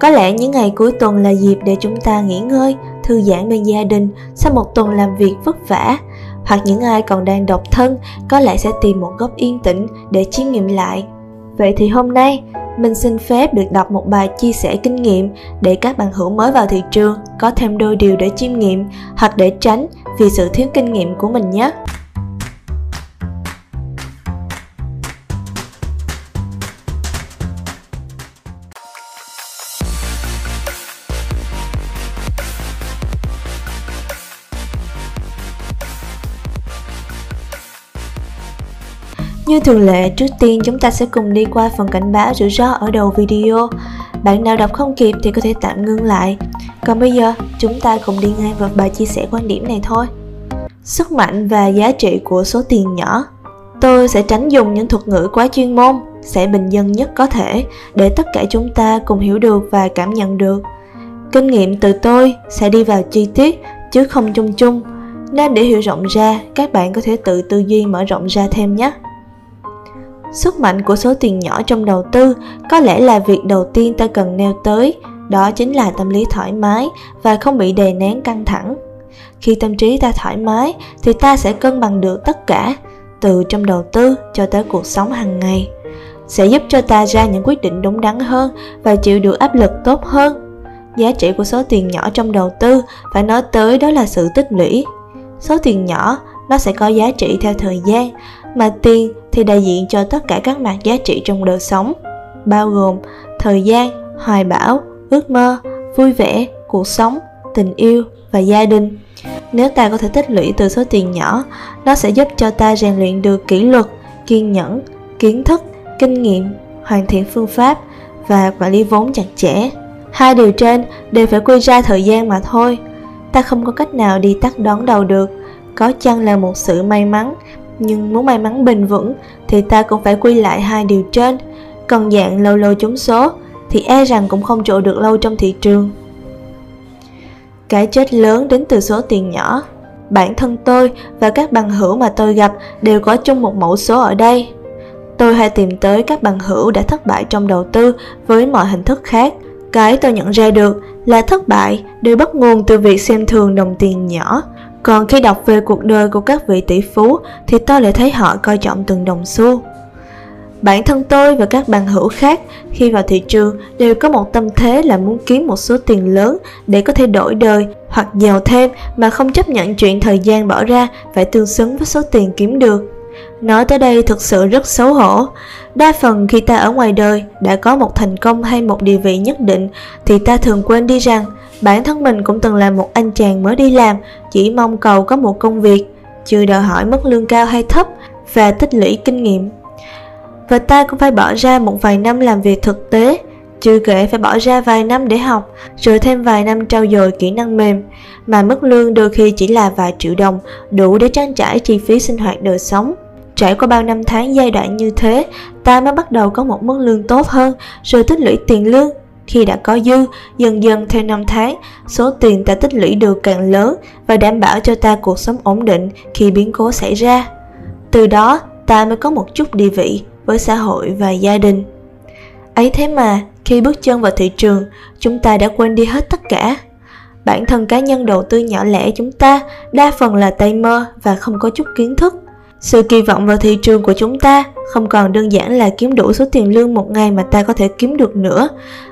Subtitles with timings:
[0.00, 3.48] Có lẽ những ngày cuối tuần là dịp để chúng ta nghỉ ngơi, thư giãn
[3.48, 5.98] bên gia đình sau một tuần làm việc vất vả.
[6.46, 9.86] Hoặc những ai còn đang độc thân có lẽ sẽ tìm một góc yên tĩnh
[10.10, 11.06] để chiêm nghiệm lại.
[11.58, 12.42] Vậy thì hôm nay,
[12.78, 15.30] mình xin phép được đọc một bài chia sẻ kinh nghiệm
[15.60, 18.84] để các bạn hữu mới vào thị trường có thêm đôi điều để chiêm nghiệm
[19.16, 19.86] hoặc để tránh
[20.18, 21.70] vì sự thiếu kinh nghiệm của mình nhé.
[39.48, 42.50] Như thường lệ, trước tiên chúng ta sẽ cùng đi qua phần cảnh báo rủi
[42.50, 43.68] ro ở đầu video.
[44.22, 46.36] Bạn nào đọc không kịp thì có thể tạm ngưng lại.
[46.86, 49.80] Còn bây giờ, chúng ta cùng đi ngay vào bài chia sẻ quan điểm này
[49.82, 50.06] thôi.
[50.84, 53.24] Sức mạnh và giá trị của số tiền nhỏ
[53.80, 57.26] Tôi sẽ tránh dùng những thuật ngữ quá chuyên môn, sẽ bình dân nhất có
[57.26, 60.62] thể để tất cả chúng ta cùng hiểu được và cảm nhận được.
[61.32, 63.62] Kinh nghiệm từ tôi sẽ đi vào chi tiết
[63.92, 64.82] chứ không chung chung,
[65.32, 68.46] nên để hiểu rộng ra, các bạn có thể tự tư duy mở rộng ra
[68.50, 68.92] thêm nhé.
[70.32, 72.34] Sức mạnh của số tiền nhỏ trong đầu tư
[72.70, 74.96] có lẽ là việc đầu tiên ta cần nêu tới,
[75.28, 76.88] đó chính là tâm lý thoải mái
[77.22, 78.76] và không bị đè nén căng thẳng.
[79.40, 82.74] Khi tâm trí ta thoải mái thì ta sẽ cân bằng được tất cả,
[83.20, 85.68] từ trong đầu tư cho tới cuộc sống hàng ngày.
[86.28, 88.50] Sẽ giúp cho ta ra những quyết định đúng đắn hơn
[88.82, 90.62] và chịu được áp lực tốt hơn.
[90.96, 92.82] Giá trị của số tiền nhỏ trong đầu tư
[93.14, 94.84] phải nói tới đó là sự tích lũy.
[95.40, 96.18] Số tiền nhỏ
[96.50, 98.10] nó sẽ có giá trị theo thời gian
[98.56, 101.92] mà tiền thì đại diện cho tất cả các mặt giá trị trong đời sống,
[102.44, 102.96] bao gồm
[103.38, 105.58] thời gian, hoài bão, ước mơ,
[105.96, 107.18] vui vẻ, cuộc sống,
[107.54, 108.98] tình yêu và gia đình.
[109.52, 111.44] Nếu ta có thể tích lũy từ số tiền nhỏ,
[111.84, 113.86] nó sẽ giúp cho ta rèn luyện được kỷ luật,
[114.26, 114.80] kiên nhẫn,
[115.18, 115.62] kiến thức,
[115.98, 116.48] kinh nghiệm,
[116.84, 117.78] hoàn thiện phương pháp
[118.26, 119.70] và quản lý vốn chặt chẽ.
[120.12, 122.78] Hai điều trên đều phải quy ra thời gian mà thôi.
[123.32, 125.30] Ta không có cách nào đi tắt đón đầu được,
[125.74, 127.34] có chăng là một sự may mắn
[127.78, 129.14] nhưng muốn may mắn bền vững
[129.48, 131.38] thì ta cũng phải quy lại hai điều trên.
[131.88, 133.30] Còn dạng lâu lâu trúng số
[133.70, 135.90] thì e rằng cũng không trụ được lâu trong thị trường.
[137.68, 139.62] Cái chết lớn đến từ số tiền nhỏ.
[140.10, 142.52] Bản thân tôi và các bằng hữu mà tôi gặp
[142.82, 144.48] đều có chung một mẫu số ở đây.
[145.18, 147.94] Tôi hay tìm tới các bằng hữu đã thất bại trong đầu tư
[148.26, 149.34] với mọi hình thức khác.
[149.72, 153.54] Cái tôi nhận ra được là thất bại đều bắt nguồn từ việc xem thường
[153.54, 154.42] đồng tiền nhỏ
[154.82, 158.10] còn khi đọc về cuộc đời của các vị tỷ phú, thì tôi lại thấy
[158.10, 159.62] họ coi trọng từng đồng xu.
[160.62, 162.40] Bản thân tôi và các bạn hữu khác,
[162.72, 166.14] khi vào thị trường, đều có một tâm thế là muốn kiếm một số tiền
[166.14, 170.18] lớn để có thể đổi đời hoặc giàu thêm mà không chấp nhận chuyện thời
[170.18, 172.82] gian bỏ ra phải tương xứng với số tiền kiếm được.
[173.40, 175.26] Nói tới đây thực sự rất xấu hổ.
[175.74, 178.96] Đa phần khi ta ở ngoài đời đã có một thành công hay một địa
[178.96, 179.68] vị nhất định,
[180.04, 181.24] thì ta thường quên đi rằng
[181.62, 183.96] Bản thân mình cũng từng là một anh chàng mới đi làm,
[184.30, 185.84] chỉ mong cầu có một công việc,
[186.24, 187.86] chưa đòi hỏi mức lương cao hay thấp
[188.34, 189.50] và tích lũy kinh nghiệm.
[190.48, 193.18] Và ta cũng phải bỏ ra một vài năm làm việc thực tế,
[193.60, 197.10] chưa kể phải bỏ ra vài năm để học, rồi thêm vài năm trau dồi
[197.18, 197.82] kỹ năng mềm,
[198.26, 200.40] mà mức lương đôi khi chỉ là vài triệu đồng,
[200.70, 202.94] đủ để trang trải chi phí sinh hoạt đời sống.
[203.34, 205.26] Trải qua bao năm tháng giai đoạn như thế,
[205.64, 208.90] ta mới bắt đầu có một mức lương tốt hơn, rồi tích lũy tiền lương,
[209.28, 210.04] khi đã có dư,
[210.38, 211.56] dần dần theo năm tháng,
[211.86, 213.74] số tiền ta tích lũy được càng lớn
[214.06, 217.28] và đảm bảo cho ta cuộc sống ổn định khi biến cố xảy ra.
[217.90, 221.64] Từ đó, ta mới có một chút địa vị với xã hội và gia đình.
[222.54, 224.64] Ấy thế mà, khi bước chân vào thị trường,
[224.98, 226.56] chúng ta đã quên đi hết tất cả.
[227.24, 229.40] Bản thân cá nhân đầu tư nhỏ lẻ chúng ta
[229.72, 232.14] đa phần là tay mơ và không có chút kiến thức
[232.60, 235.94] sự kỳ vọng vào thị trường của chúng ta không còn đơn giản là kiếm
[235.94, 238.48] đủ số tiền lương một ngày mà ta có thể kiếm được nữa,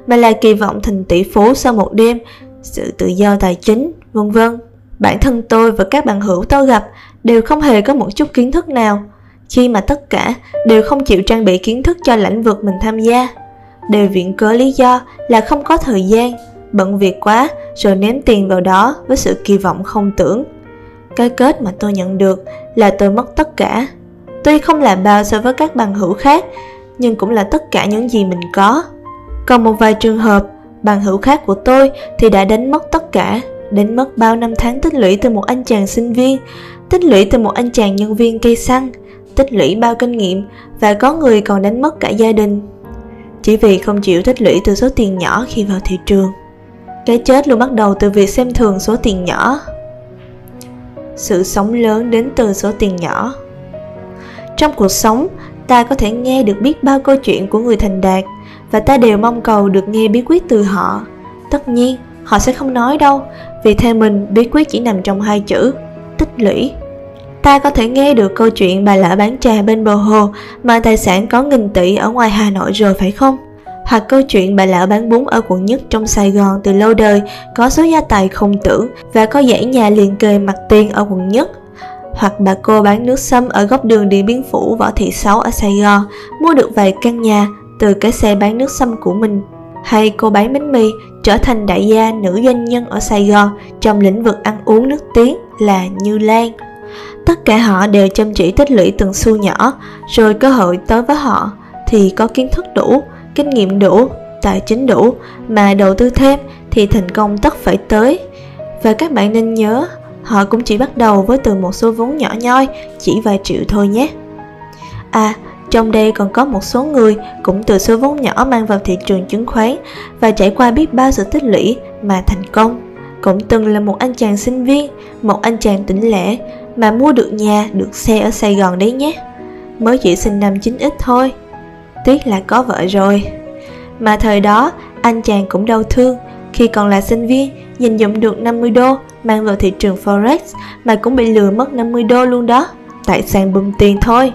[0.06, 2.19] mà là kỳ vọng thành tỷ phú sau một đêm,
[2.62, 4.59] sự tự do tài chính, vân vân.
[4.99, 6.84] Bản thân tôi và các bạn hữu tôi gặp
[7.25, 9.04] đều không hề có một chút kiến thức nào,
[9.49, 10.34] khi mà tất cả
[10.66, 13.28] đều không chịu trang bị kiến thức cho lĩnh vực mình tham gia.
[13.91, 16.33] Đều viện cớ lý do là không có thời gian,
[16.72, 20.45] bận việc quá rồi ném tiền vào đó với sự kỳ vọng không tưởng
[21.16, 23.89] cái kết mà tôi nhận được là tôi mất tất cả.
[24.45, 26.45] Tuy không là bao so với các bằng hữu khác,
[26.98, 28.84] nhưng cũng là tất cả những gì mình có.
[29.47, 30.47] Còn một vài trường hợp,
[30.83, 33.41] bằng hữu khác của tôi thì đã đánh mất tất cả,
[33.71, 36.39] đánh mất bao năm tháng tích lũy từ một anh chàng sinh viên,
[36.89, 38.89] tích lũy từ một anh chàng nhân viên cây xăng,
[39.34, 40.48] tích lũy bao kinh nghiệm
[40.80, 42.60] và có người còn đánh mất cả gia đình.
[43.42, 46.33] Chỉ vì không chịu tích lũy từ số tiền nhỏ khi vào thị trường.
[47.07, 49.60] Cái chết luôn bắt đầu từ việc xem thường số tiền nhỏ
[51.16, 53.34] sự sống lớn đến từ số tiền nhỏ
[54.57, 55.28] trong cuộc sống
[55.66, 58.24] ta có thể nghe được biết bao câu chuyện của người thành đạt
[58.71, 61.07] và ta đều mong cầu được nghe bí quyết từ họ.
[61.51, 63.22] Tất nhiên, họ sẽ không nói đâu,
[63.65, 65.74] vì theo mình bí quyết chỉ nằm trong hai chữ,
[66.18, 66.72] tích lũy.
[67.42, 70.30] Ta có thể nghe được câu chuyện bà lỡ bán trà bên bờ hồ
[70.62, 73.36] mà tài sản có nghìn tỷ ở ngoài Hà Nội rồi phải không?
[73.86, 76.94] Hoặc câu chuyện bà lão bán bún ở quận nhất trong Sài Gòn từ lâu
[76.94, 77.22] đời
[77.54, 81.06] có số gia tài không tưởng và có dãy nhà liền kề mặt tiền ở
[81.10, 81.50] quận nhất
[82.15, 85.41] hoặc bà cô bán nước sâm ở góc đường Điện Biên Phủ Võ Thị Sáu
[85.41, 86.04] ở Sài Gòn
[86.42, 87.47] mua được vài căn nhà
[87.78, 89.42] từ cái xe bán nước sâm của mình
[89.84, 90.91] hay cô bán bánh mì
[91.22, 93.50] trở thành đại gia nữ doanh nhân ở Sài Gòn
[93.80, 96.53] trong lĩnh vực ăn uống nước tiếng là Như Lan.
[97.27, 99.72] Tất cả họ đều chăm chỉ tích lũy từng xu nhỏ,
[100.09, 101.53] rồi cơ hội tới với họ
[101.88, 103.03] thì có kiến thức đủ,
[103.36, 104.09] kinh nghiệm đủ,
[104.42, 105.15] tài chính đủ
[105.48, 106.38] mà đầu tư thêm
[106.71, 108.18] thì thành công tất phải tới.
[108.83, 109.88] Và các bạn nên nhớ,
[110.22, 112.68] họ cũng chỉ bắt đầu với từ một số vốn nhỏ nhoi,
[112.98, 114.09] chỉ vài triệu thôi nhé.
[115.10, 115.34] À,
[115.71, 118.97] trong đây còn có một số người cũng từ số vốn nhỏ mang vào thị
[119.06, 119.77] trường chứng khoán
[120.21, 122.80] và trải qua biết bao sự tích lũy mà thành công.
[123.22, 124.91] Cũng từng là một anh chàng sinh viên,
[125.22, 126.36] một anh chàng tỉnh lẻ
[126.77, 129.12] mà mua được nhà, được xe ở Sài Gòn đấy nhé.
[129.78, 131.33] Mới chỉ sinh năm 9x thôi.
[132.06, 133.22] Tiếc là có vợ rồi.
[134.00, 134.72] Mà thời đó,
[135.03, 136.16] anh chàng cũng đau thương
[136.53, 140.38] khi còn là sinh viên, nhìn dụng được 50 đô mang vào thị trường Forex
[140.84, 142.68] mà cũng bị lừa mất 50 đô luôn đó.
[143.06, 144.32] Tại sàn bùm tiền thôi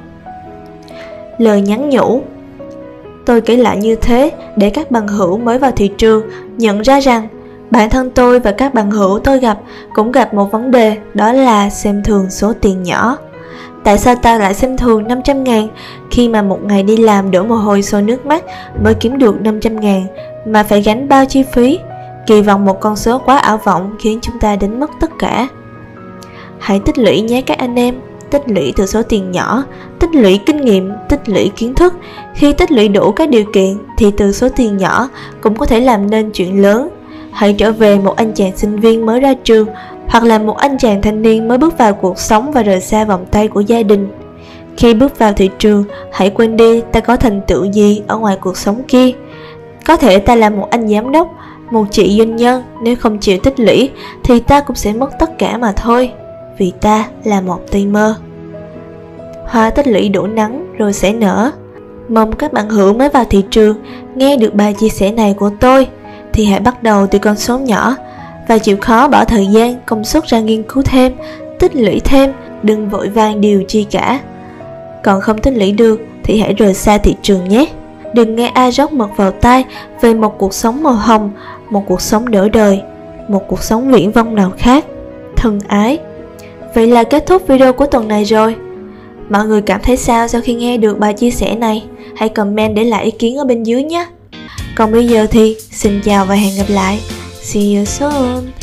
[1.38, 2.21] lời nhắn nhủ.
[3.25, 7.00] Tôi kể lại như thế để các bằng hữu mới vào thị trường nhận ra
[7.00, 7.27] rằng
[7.71, 9.59] bản thân tôi và các bằng hữu tôi gặp
[9.94, 13.17] cũng gặp một vấn đề đó là xem thường số tiền nhỏ.
[13.83, 15.68] Tại sao ta lại xem thường 500 ngàn
[16.12, 18.44] khi mà một ngày đi làm đổ mồ hôi sôi nước mắt
[18.83, 20.06] mới kiếm được 500 ngàn
[20.45, 21.80] mà phải gánh bao chi phí?
[22.28, 25.48] Kỳ vọng một con số quá ảo vọng khiến chúng ta đánh mất tất cả.
[26.60, 27.95] Hãy tích lũy nhé các anh em
[28.31, 29.63] tích lũy từ số tiền nhỏ,
[30.00, 31.94] tích lũy kinh nghiệm, tích lũy kiến thức.
[32.36, 35.10] Khi tích lũy đủ các điều kiện thì từ số tiền nhỏ
[35.42, 36.89] cũng có thể làm nên chuyện lớn.
[37.31, 39.68] Hãy trở về một anh chàng sinh viên mới ra trường
[40.12, 43.06] hoặc là một anh chàng thanh niên mới bước vào cuộc sống và rời xa
[43.06, 44.08] vòng tay của gia đình.
[44.78, 48.38] Khi bước vào thị trường, hãy quên đi ta có thành tựu gì ở ngoài
[48.42, 49.12] cuộc sống kia.
[49.86, 51.28] Có thể ta là một anh giám đốc,
[51.72, 53.90] một chị doanh nhân, nếu không chịu tích lũy
[54.24, 56.12] thì ta cũng sẽ mất tất cả mà thôi
[56.58, 58.16] vì ta là một tay mơ
[59.48, 61.52] hoa tích lũy đủ nắng rồi sẽ nở
[62.10, 63.78] mong các bạn hữu mới vào thị trường
[64.16, 65.88] nghe được bài chia sẻ này của tôi
[66.34, 67.96] thì hãy bắt đầu từ con số nhỏ
[68.51, 71.13] và chịu khó bỏ thời gian, công sức ra nghiên cứu thêm,
[71.59, 72.31] tích lũy thêm,
[72.63, 74.19] đừng vội vàng điều chi cả
[75.03, 77.65] còn không tích lũy được, thì hãy rời xa thị trường nhé
[78.13, 79.65] đừng nghe ai rót mật vào tai
[80.01, 81.31] về một cuộc sống màu hồng,
[81.69, 82.81] một cuộc sống đỡ đời,
[83.27, 84.86] một cuộc sống viễn vông nào khác
[85.36, 86.00] thân ái
[86.75, 88.56] Vậy là kết thúc video của tuần này rồi.
[89.30, 91.83] Mọi người cảm thấy sao sau khi nghe được bài chia sẻ này?
[92.15, 94.07] Hãy comment để lại ý kiến ở bên dưới nhé.
[94.75, 97.00] Còn bây giờ thì, xin chào và hẹn gặp lại.
[97.41, 98.61] See you soon.